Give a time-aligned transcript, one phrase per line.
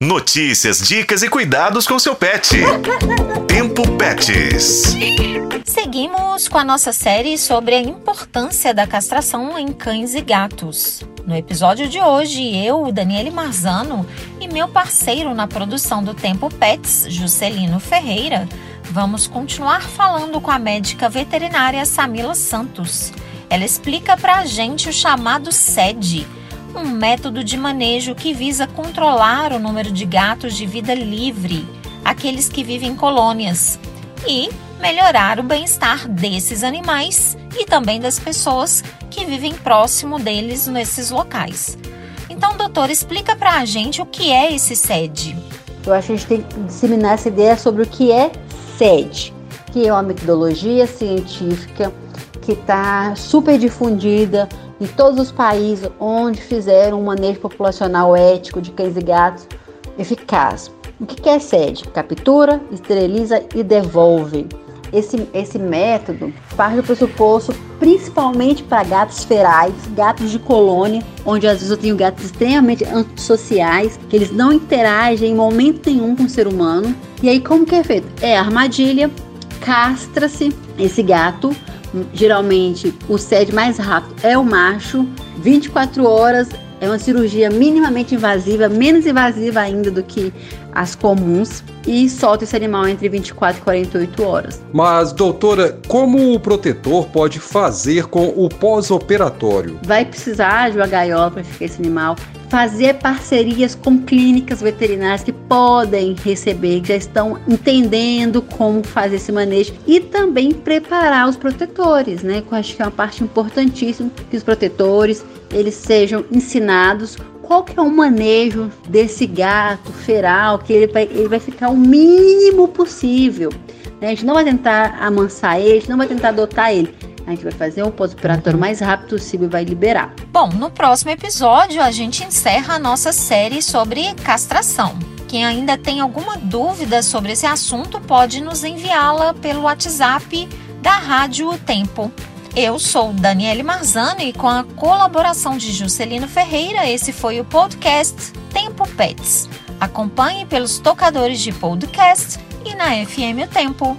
[0.00, 2.56] Notícias, dicas e cuidados com seu pet.
[3.48, 4.94] Tempo Pets.
[5.64, 11.02] Seguimos com a nossa série sobre a importância da castração em cães e gatos.
[11.26, 14.06] No episódio de hoje, eu, Daniele Marzano,
[14.40, 18.48] e meu parceiro na produção do Tempo Pets, Juscelino Ferreira,
[18.84, 23.12] vamos continuar falando com a médica veterinária Samila Santos.
[23.50, 26.24] Ela explica pra gente o chamado SED
[26.78, 31.66] um método de manejo que visa controlar o número de gatos de vida livre,
[32.04, 33.78] aqueles que vivem em colônias,
[34.26, 34.48] e
[34.80, 41.76] melhorar o bem-estar desses animais e também das pessoas que vivem próximo deles nesses locais.
[42.30, 45.36] Então, doutor, explica para a gente o que é esse SED.
[45.84, 48.30] Eu acho que a gente tem que disseminar essa ideia sobre o que é
[48.76, 49.34] SED,
[49.72, 51.92] que é uma metodologia científica
[52.42, 54.48] que está super difundida
[54.80, 59.46] em todos os países onde fizeram um manejo populacional ético de cães e gatos
[59.98, 60.70] eficaz.
[61.00, 61.84] O que é sede?
[61.88, 64.46] Captura, esteriliza e devolve.
[64.92, 71.54] Esse, esse método parte do pressuposto principalmente para gatos ferais, gatos de colônia, onde às
[71.54, 76.28] vezes eu tenho gatos extremamente antissociais, que eles não interagem em momento nenhum com o
[76.28, 76.94] ser humano.
[77.22, 78.06] E aí como que é feito?
[78.20, 79.10] É armadilha,
[79.60, 81.54] castra-se esse gato,
[82.12, 85.06] geralmente o sede mais rápido é o macho,
[85.38, 86.48] 24 horas
[86.80, 90.32] é uma cirurgia minimamente invasiva, menos invasiva ainda do que
[90.72, 94.62] as comuns, e solta esse animal entre 24 e 48 horas.
[94.72, 99.78] Mas, doutora, como o protetor pode fazer com o pós-operatório?
[99.82, 102.14] Vai precisar de uma gaiola para ficar esse animal,
[102.48, 109.30] fazer parcerias com clínicas veterinárias que podem receber, que já estão entendendo como fazer esse
[109.30, 112.40] manejo e também preparar os protetores, né?
[112.40, 117.64] Que eu acho que é uma parte importantíssima que os protetores eles sejam ensinados qual
[117.64, 122.68] que é o manejo desse gato feral, que ele vai, ele vai ficar o mínimo
[122.68, 123.50] possível.
[124.00, 124.08] Né?
[124.08, 126.94] A gente não vai tentar amansar ele, a gente não vai tentar adotar ele.
[127.28, 130.14] A gente vai fazer um pós-operatório o mais rápido possível e vai liberar.
[130.32, 134.98] Bom, no próximo episódio a gente encerra a nossa série sobre castração.
[135.28, 140.48] Quem ainda tem alguma dúvida sobre esse assunto pode nos enviá-la pelo WhatsApp
[140.80, 142.10] da Rádio o Tempo.
[142.56, 148.32] Eu sou Daniele Marzano e com a colaboração de Juscelino Ferreira, esse foi o podcast
[148.54, 149.50] Tempo Pets.
[149.78, 153.98] Acompanhe pelos tocadores de podcast e na FM o Tempo.